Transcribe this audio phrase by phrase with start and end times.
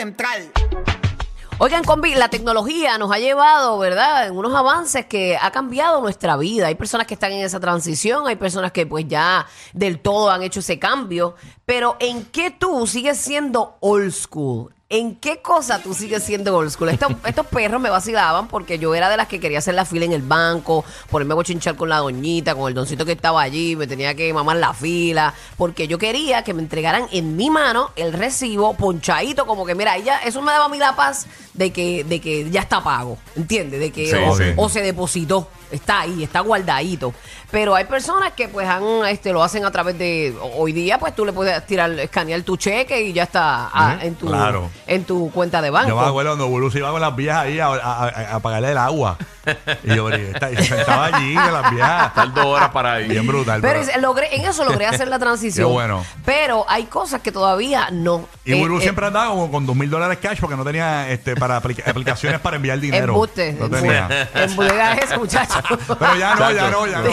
[0.00, 0.50] Central.
[1.58, 6.38] Oigan, combi, la tecnología nos ha llevado, ¿verdad?, en unos avances que ha cambiado nuestra
[6.38, 6.68] vida.
[6.68, 10.42] Hay personas que están en esa transición, hay personas que pues ya del todo han
[10.42, 11.34] hecho ese cambio.
[11.66, 14.72] Pero ¿en qué tú sigues siendo old school?
[14.92, 16.88] ¿En qué cosa tú sigues siendo old school?
[16.88, 20.04] Estos, estos perros me vacilaban porque yo era de las que quería hacer la fila
[20.04, 23.76] en el banco, ponerme a bochinchar con la doñita, con el doncito que estaba allí,
[23.76, 27.92] me tenía que mamar la fila, porque yo quería que me entregaran en mi mano
[27.94, 31.28] el recibo ponchadito, como que mira, ella, eso me daba a mí la paz
[31.60, 33.80] de que, de que ya está pago, ¿entiendes?
[33.80, 34.44] De que Sí, o, sí.
[34.56, 37.12] o se depositó, está ahí, está guardadito.
[37.50, 41.14] Pero hay personas que pues han, este, lo hacen a través de, hoy día pues
[41.14, 44.70] tú le puedes tirar, escanear tu cheque y ya está ah, en tu claro.
[44.86, 45.90] en tu cuenta de banco.
[45.90, 48.40] Yo me acuerdo cuando Bulu se iba con las viejas ahí a, a, a- a
[48.40, 49.18] pagarle el agua.
[49.84, 52.06] Y yo, se sentaba allí con las viejas.
[52.08, 53.08] Estar dos horas para ahí.
[53.08, 53.60] Bien brutal.
[53.60, 55.66] Pero logré, en eso logré hacer la transición.
[55.68, 56.04] Qué bueno.
[56.24, 58.26] Pero hay cosas que todavía no.
[58.44, 61.08] y Eh, Bulu eh, siempre andaba como con dos mil dólares cash porque no tenía
[61.10, 63.12] este para aplica- aplicaciones para enviar dinero.
[63.12, 63.52] Embuste.
[63.54, 64.28] No tenía.
[64.34, 65.60] Embudega eso, muchacho.
[65.98, 67.10] Pero ya no, ya no, ya no.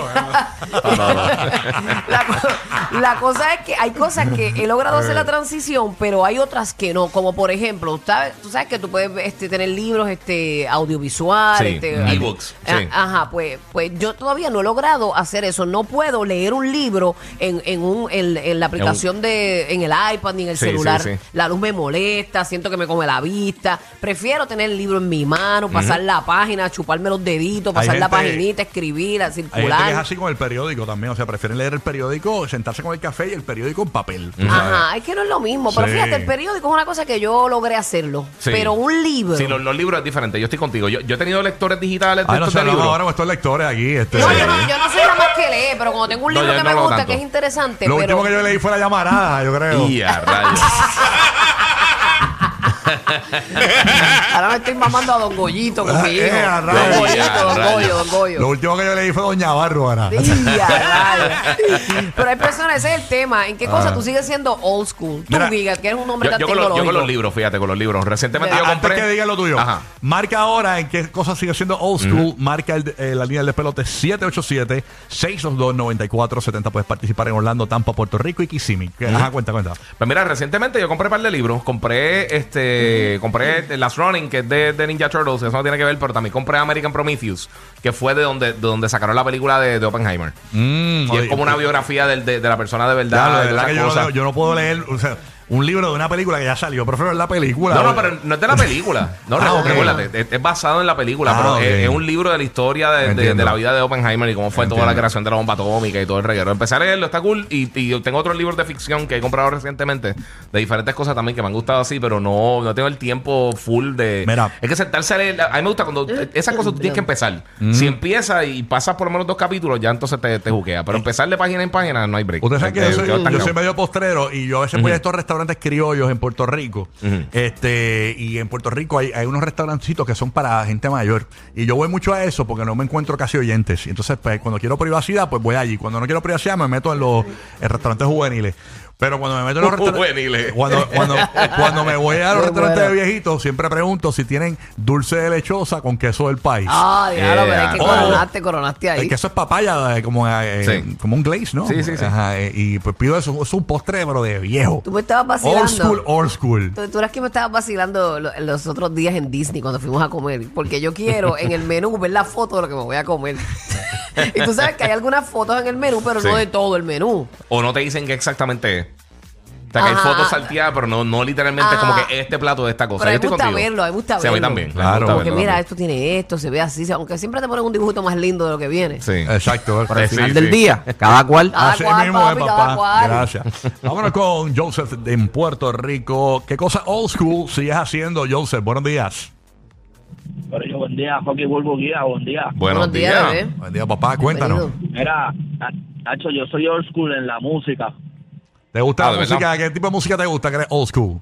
[2.08, 6.26] la, co- la cosa es que hay cosas que he logrado hacer la transición, pero
[6.26, 7.08] hay otras que no.
[7.08, 8.34] Como por ejemplo, ¿sabes?
[8.42, 11.68] tú sabes que tú puedes este, tener libros este, audiovisuales.
[11.70, 12.88] Sí, este, ebooks, Ah, sí.
[12.92, 15.66] Ajá, pues, pues yo todavía no he logrado hacer eso.
[15.66, 19.92] No puedo leer un libro en, en, un, en, en la aplicación de en el
[20.14, 21.02] iPad ni en el Sí, celular.
[21.02, 21.12] sí.
[21.34, 23.80] La luz me molesta, siento que me come la vista.
[24.00, 28.08] Prefiero tener el libro en mi mano, pasar la página, chuparme los deditos, pasar la
[28.10, 29.86] gente- paginita, escribir, Hay gente circular.
[29.86, 31.12] que es así con el periódico también.
[31.12, 34.34] O sea, prefieren leer el periódico, sentarse con el café y el periódico en papel.
[34.50, 35.74] Ajá, es que no es lo mismo.
[35.74, 38.26] Pero fíjate, el periódico es una cosa que yo logré hacerlo.
[38.44, 39.38] Pero un libro.
[39.38, 40.40] Sí, los, los libros es diferente.
[40.40, 40.90] Yo estoy contigo.
[40.90, 42.92] Yo, yo he tenido lectores digitales de Ay, no estos sé, de hablamos libros.
[42.92, 43.96] ahora con estos lectores aquí.
[43.96, 46.34] Este, No, yo no, yo no soy la más que lee, pero cuando tengo un
[46.34, 47.12] No, libro yo que no me lo gusta, tanto.
[47.12, 48.16] que es interesante, Lo pero.
[48.18, 49.88] último que yo leí fue la llamarada, yo creo.
[49.88, 50.60] Y a rayos.
[54.34, 56.26] Ahora me estoy mamando a Don Goyito con mi hijo.
[56.26, 56.98] Eh, a Don rayos.
[57.00, 57.62] Goyito, Don.
[57.74, 58.40] Goyo, Don Goyo.
[58.40, 60.10] Lo último que yo leí fue Doña Bárbara.
[60.10, 61.32] Sí, a rayos.
[62.16, 63.48] Pero hay personas, ese es el tema.
[63.48, 65.24] ¿En qué cosa tú sigues siendo old school?
[65.30, 65.40] Tú, Ah.
[65.40, 67.34] Mira, Giga, que eres un hombre Yo, tan yo con los, yo con los libros,
[67.34, 68.04] fíjate, con los libros.
[68.06, 68.96] Recientemente yo Antes compré.
[68.96, 69.82] que diga lo tuyo, Ajá.
[70.02, 72.34] marca ahora en qué cosa sigue siendo old school.
[72.38, 76.72] Marca el- eh, la línea del pelote 787-622-9470.
[76.72, 78.90] Puedes participar en Orlando, Tampa, Puerto Rico y Kissimmee.
[78.98, 79.74] Que- Ajá, cuenta, cuenta.
[79.98, 81.64] Pues mira, recientemente yo compré un par de libros.
[81.64, 82.77] Compré este.
[83.22, 85.42] Compré The Last Running, que es de, de Ninja Turtles.
[85.42, 87.50] Eso no tiene que ver, pero también compré American Prometheus,
[87.82, 90.34] que fue de donde, de donde sacaron la película de, de Oppenheimer.
[90.54, 93.32] y es como una biografía de, de la persona de Ya, verdad.
[93.32, 95.18] lo de y verdad que yo, yo no puedo leer o sea,
[95.50, 96.86] un libro de una película que ya salió.
[96.86, 97.76] Prefiero ver la película.
[97.76, 99.16] No, no, pero no es de la película.
[99.28, 102.32] No, Ah, recuérdate, es, es basado en la película, Ah, pero es, es un libro
[102.32, 103.36] de la historia de, de- Entiendo.
[103.42, 106.02] de la vida de Oppenheimer y cómo fue toda la creación de la bomba atómica
[106.02, 106.52] y todo el reguero.
[106.52, 107.46] Empecé a leerlo, está cool.
[107.50, 110.16] Y, y yo tengo otros libros de ficción que he comprado recientemente
[110.52, 113.52] de diferentes cosas también que me han gustado así, pero no, no tengo el tiempo
[113.56, 114.26] full de.
[114.28, 114.52] Mira.
[114.62, 115.40] Es que sentarse a leer.
[115.42, 116.08] A mí me gusta cuando.
[116.34, 117.44] Esas cosas tú tienes que empezar.
[117.60, 117.74] Mm.
[117.74, 120.84] Si empiezas y pasas por lo menos dos capítulos, ya entonces te, te juquea.
[120.84, 122.44] Pero empezar de página en página no hay break.
[122.44, 124.82] Ustedes saben que yo soy, te vas yo soy medio postrero y yo a veces
[124.82, 126.88] voy a estos restaurantes criollos en Puerto Rico.
[127.32, 131.28] este Y en Puerto Rico hay, hay unos restaurancitos que son para gente mayor.
[131.56, 133.86] Y yo voy mucho a eso porque no me encuentro casi oyentes.
[133.88, 135.78] Y entonces, pues, cuando quiero privacidad, pues voy allí.
[135.78, 137.26] Cuando no quiero privacidad, me meto en los
[137.62, 138.56] en restaurantes juveniles.
[139.00, 140.54] Pero cuando me meto en los restaurantes.
[140.54, 141.16] Cuando, cuando,
[141.56, 145.82] cuando me voy a los restaurantes de viejitos, siempre pregunto si tienen dulce de lechosa
[145.82, 146.68] con queso del país.
[146.70, 147.86] Ah, diablo, pero es que Oh.
[147.86, 149.00] coronaste, coronaste ahí.
[149.02, 150.96] El queso es papaya, eh, como, eh, Sí.
[151.00, 151.68] como un glaze, ¿no?
[151.68, 152.04] Sí, sí, sí.
[152.06, 153.38] Ajá, eh, y pues pido eso.
[153.44, 154.82] Es un postre, pero de viejo.
[154.84, 155.62] Tú me estabas vacilando.
[155.62, 156.74] Old school, old school.
[156.74, 160.02] Tú, tú eras que me estabas vacilando lo- los otros días en Disney cuando fuimos
[160.02, 160.48] a comer.
[160.56, 163.04] Porque yo quiero en el menú ver la foto de lo que me voy a
[163.04, 163.36] comer.
[164.36, 166.28] y tú sabes que hay algunas fotos en el menú, pero Sí.
[166.28, 167.28] no de todo el menú.
[167.50, 168.88] O no te dicen qué exactamente es.
[168.88, 170.10] O sea, que hay Ajá.
[170.14, 171.80] fotos salteadas, pero no, no literalmente Ajá.
[171.82, 173.04] como que este plato de esta cosa.
[173.04, 173.70] Pero a mí Yo estoy me gusta contigo.
[173.70, 174.48] verlo, a mí me gusta Sí, a mí verlo.
[174.48, 174.68] también.
[174.68, 175.06] a mí me Claro.
[175.08, 175.64] Porque verlo mira, también.
[175.66, 176.92] esto tiene esto, se ve así.
[176.92, 179.02] Aunque siempre te ponen un dibujito más lindo de lo que viene.
[179.02, 179.12] Sí.
[179.12, 179.84] Exacto.
[179.86, 180.36] Para el Sí, final sí.
[180.36, 181.52] del día, cada cual.
[181.52, 182.76] Cada Así cual, mismo papi, es, cada papá.
[182.78, 183.08] cual.
[183.10, 183.44] Gracias.
[183.84, 186.44] Vámonos con Joseph de- en Puerto Rico.
[186.48, 188.64] ¿Qué cosa old school sigues haciendo, Joseph?
[188.64, 189.34] Buenos días.
[190.50, 192.46] Pero yo, buen día, Joaquín Bulbo Guía, buen día.
[192.56, 193.58] Buenos, Buenos días.
[193.58, 194.18] Buen día, papá.
[194.18, 194.70] Cuéntanos.
[194.80, 195.34] Mira,
[196.04, 197.94] Nacho, yo soy old school en la música.
[198.72, 199.40] ¿Te gusta Ah, la ¿de música?
[199.52, 199.66] verdad?
[199.66, 201.22] ¿Qué tipo de música te gusta que eres old school?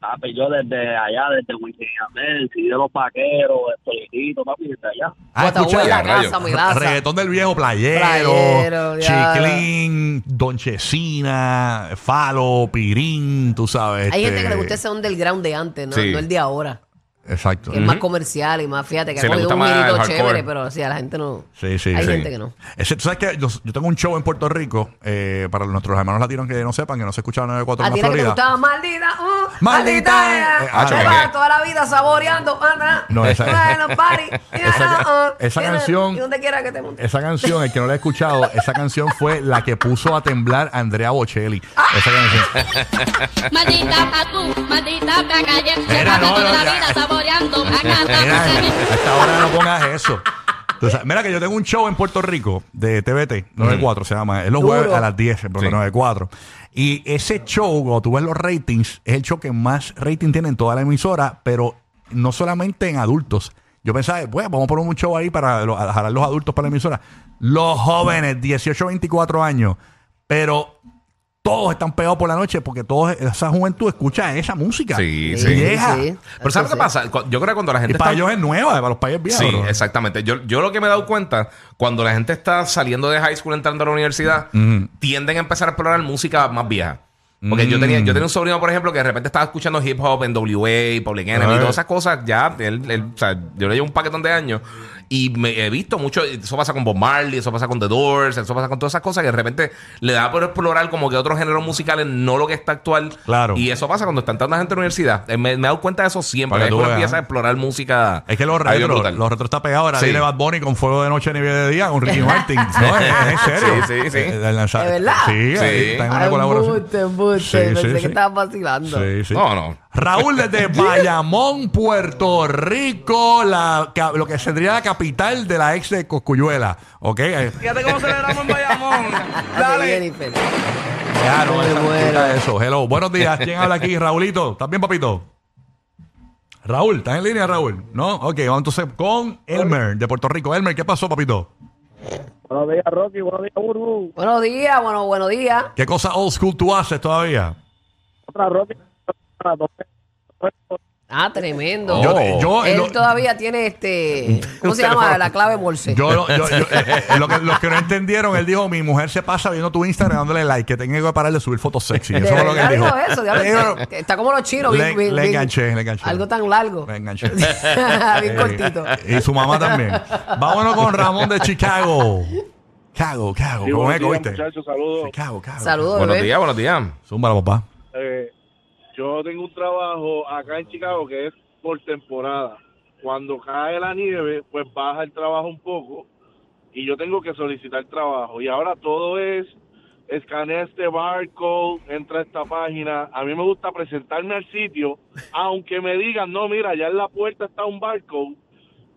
[0.00, 5.12] Papi, yo desde allá, desde Yandel, CD de los vaqueros, el Politito, papi, desde allá.
[5.34, 6.30] Ah, escucha, rayo.
[6.30, 14.12] casa, reggaetón del viejo, playero, Playero, chiclín, donchecina, falo, pirín, tú sabes.
[14.12, 15.92] Hay este, gente que le gusta ese underground de antes, ¿no?
[15.94, 16.12] Sí.
[16.12, 16.80] No el de ahora.
[17.28, 17.70] Exacto.
[17.72, 19.76] Que es más comercial y más, fíjate, que ha le cogido gusta un más el
[19.76, 20.16] girito hardcore.
[20.18, 21.44] chévere, pero sí, a la gente no.
[21.58, 22.10] Sí, sí, Hay sí.
[22.12, 22.52] gente que no.
[22.76, 25.98] Ese, tú sabes que yo, yo tengo un show en Puerto Rico, eh, para nuestros
[25.98, 28.12] hermanos latinos que no sepan, que no se escucha 94 A en ti la era
[28.12, 28.34] que te Florida.
[28.34, 29.24] gustaba maldita, uh,
[29.60, 32.58] Maldita, maldita, eh, eh, ah, toda la vida saboreando.
[33.08, 37.04] No, esa- Bueno, party, esa- esa Mira, canción- Y donde quiera que te montes.
[37.04, 40.22] Esa canción, el que no la ha escuchado, esa canción fue la que puso a
[40.22, 41.60] temblar a Andrea Bocelli.
[41.96, 43.52] Esa canción.
[43.52, 46.72] Maldita tú, maldita te calle, Mira, no, toda no, la ya.
[46.74, 50.20] vida saboreando, Mira, bacata, a esta hora no pongas eso.
[50.80, 54.14] Tú sabes, mira que yo tengo un show en Puerto Rico de TVT, 94 se
[54.14, 54.44] llama.
[54.44, 54.74] Es los Duro.
[54.78, 55.68] jueves a las 10, pero Sí.
[55.68, 56.28] 94.
[56.72, 60.48] Y ese show, cuando tú ves los ratings, es el show que más rating tiene
[60.48, 61.74] en toda la emisora, pero
[62.10, 63.52] no solamente en adultos.
[63.82, 66.54] Yo pensaba, bueno, vamos a poner un show ahí para lo- a jalar los adultos
[66.54, 67.00] para la emisora.
[67.40, 69.76] Los jóvenes, 18, 24 años.
[70.28, 70.80] Pero
[71.48, 74.96] todos están pegados por la noche porque toda esa juventud escucha esa música.
[74.96, 75.54] Sí, Sí, sí.
[75.54, 75.94] Vieja.
[75.96, 76.16] sí.
[76.38, 76.78] Pero ¿sabes qué sí.
[76.78, 77.04] pasa?
[77.28, 78.22] Yo creo que cuando la Y gente para está...
[78.22, 79.44] ellos es nueva, para los países viejos.
[79.44, 79.66] Sí, bro.
[79.68, 80.22] exactamente.
[80.22, 83.36] Yo, yo lo que me he dado cuenta, cuando la gente está saliendo de high
[83.36, 84.48] school entrando a la universidad,
[84.98, 86.98] tienden a empezar a explorar música más vieja.
[87.48, 90.00] Porque yo tenía yo tenía un sobrino, por ejemplo, que de repente estaba escuchando hip
[90.00, 92.18] hop en WA, Public Enemy, todas esas cosas.
[92.26, 94.60] Ya, él, él- o sea, yo le llevo un paquetón de años
[95.10, 96.22] y me he visto mucho.
[96.22, 99.00] Eso pasa con Bob Marley, eso pasa con The Doors, eso pasa con todas esas
[99.02, 102.46] cosas que de repente le da por explorar como que otros géneros musicales, no lo
[102.46, 103.10] que está actual.
[103.24, 103.56] Claro.
[103.56, 105.24] Y eso pasa cuando está entrando la gente a la universidad.
[105.30, 106.58] Eh, Me, me he dado cuenta de eso siempre.
[106.58, 106.98] Para que Es tú cuando veas.
[107.02, 108.24] empieza a explorar música.
[108.28, 109.16] Es que los brutal.
[109.16, 109.84] los retros está pegado.
[109.86, 110.06] Ahora Sí.
[110.06, 112.56] viene Bad Bunny con Fuego de Noche, Nivel de Día, con Ricky Martin.
[112.56, 113.74] No, es, es en serio.
[113.86, 114.18] Sí, sí, sí.
[114.18, 115.14] Eh, lanza- ¿De verdad?
[115.26, 115.64] Sí, Sí.
[115.64, 116.76] ahí está en una Ay, colaboración.
[116.76, 117.40] embuste, embuste.
[117.68, 118.98] Sí, Pensé sí, que estabas vacilando.
[118.98, 119.34] Sí, sí.
[119.34, 119.76] No, no.
[120.00, 125.90] Raúl desde Bayamón, Puerto Rico, la, ca- lo que sería la capital de la ex
[125.90, 126.78] de Coscuyuela.
[127.00, 127.20] ¿Ok?
[127.20, 129.06] Eh, Fíjate cómo celebramos en Bayamón.
[129.58, 129.86] Dale.
[129.86, 130.32] Jennifer.
[131.24, 132.62] Ya, no, Me esa- quita eso.
[132.62, 132.86] Hello.
[132.86, 133.38] Buenos días.
[133.38, 133.98] ¿Quién habla aquí?
[133.98, 134.52] Raulito.
[134.52, 135.22] ¿Estás bien, papito?
[136.64, 137.82] Raúl, ¿estás en línea, Raúl?
[137.94, 138.16] ¿No?
[138.16, 140.54] Ok, vamos entonces con Elmer de Puerto Rico.
[140.54, 141.50] Elmer, ¿qué pasó, papito?
[142.48, 144.12] Buenos días, Rocky, buenos días, Burbu.
[144.14, 145.64] Buenos días, bueno, buenos días.
[145.74, 147.54] ¿Qué cosa old school tú haces todavía?
[148.26, 148.74] Otra Rocky.
[151.10, 152.02] Ah, tremendo.
[152.02, 154.42] Yo- yo- Él lo- todavía tiene este.
[154.60, 155.16] ¿Cómo se llama?
[155.16, 155.94] La clave Morse.
[155.94, 158.82] Yo, yo- yo- yo- eh, eh, lo que, los que no entendieron, él dijo, mi
[158.82, 161.84] mujer se pasa viendo tu Instagram dándole like, que tengo que parar de subir fotos
[161.84, 162.14] sexy.
[162.14, 162.84] Eso fue lo que él dijo.
[162.84, 165.74] dijo eso, diablo, Digo, que- Está como los chinos, Le- bien, bien- le bien- enganché,
[165.74, 166.04] le enganché.
[166.04, 166.84] Algo tan largo.
[166.86, 167.28] Me enganché.
[167.30, 167.46] bien
[168.24, 168.84] Eh, cortito.
[169.08, 169.90] Y su mamá también.
[170.38, 172.22] Vámonos con Ramón de Chicago.
[172.92, 173.64] Chicago, Chicago.
[173.64, 175.04] Sí, ¿Cómo buenos días, muchachos, saludos.
[175.06, 175.64] Chicago, Chicago.
[175.64, 176.26] Saludos, Buenos bebé.
[176.26, 176.82] días, buenos días.
[177.08, 177.62] Zúmbala, papá.
[179.18, 182.56] Yo tengo un trabajo acá en Chicago que es por temporada.
[183.02, 186.06] Cuando cae la nieve, pues baja el trabajo un poco
[186.72, 188.40] y yo tengo que solicitar trabajo.
[188.40, 189.44] Y ahora todo es
[190.06, 193.10] escanea este barcode, entra a esta página.
[193.12, 195.00] A mí me gusta presentarme al sitio,
[195.32, 198.36] aunque me digan, no, mira, ya en la puerta está un barcode,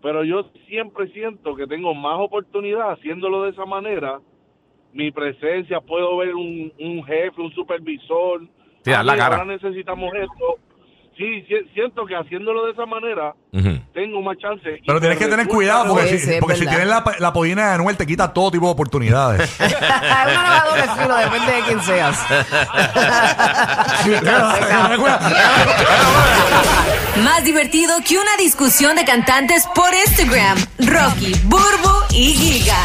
[0.04, 4.20] pero yo siempre siento que tengo más oportunidad haciéndolo de esa manera.
[4.94, 8.48] Mi presencia, puedo ver un jefe, un supervisor.
[8.84, 9.42] Sí, dar la Ah, mira, cara.
[9.44, 10.60] Ahora necesitamos esto.
[11.18, 13.34] Sí, si- siento que haciéndolo de esa manera
[13.94, 14.82] tengo más chance.
[14.88, 17.68] Pero tienes que tener cuidado porque, Sí, si, sí, porque si tienes la, la pollina
[17.68, 19.42] de Anuel te quita todo tipo de oportunidades.
[19.60, 22.18] es una doble filo, depende de quién seas.
[27.24, 30.58] Más divertido que una discusión de cantantes por Instagram.
[30.80, 32.78] Rocky, Burbu y Giga.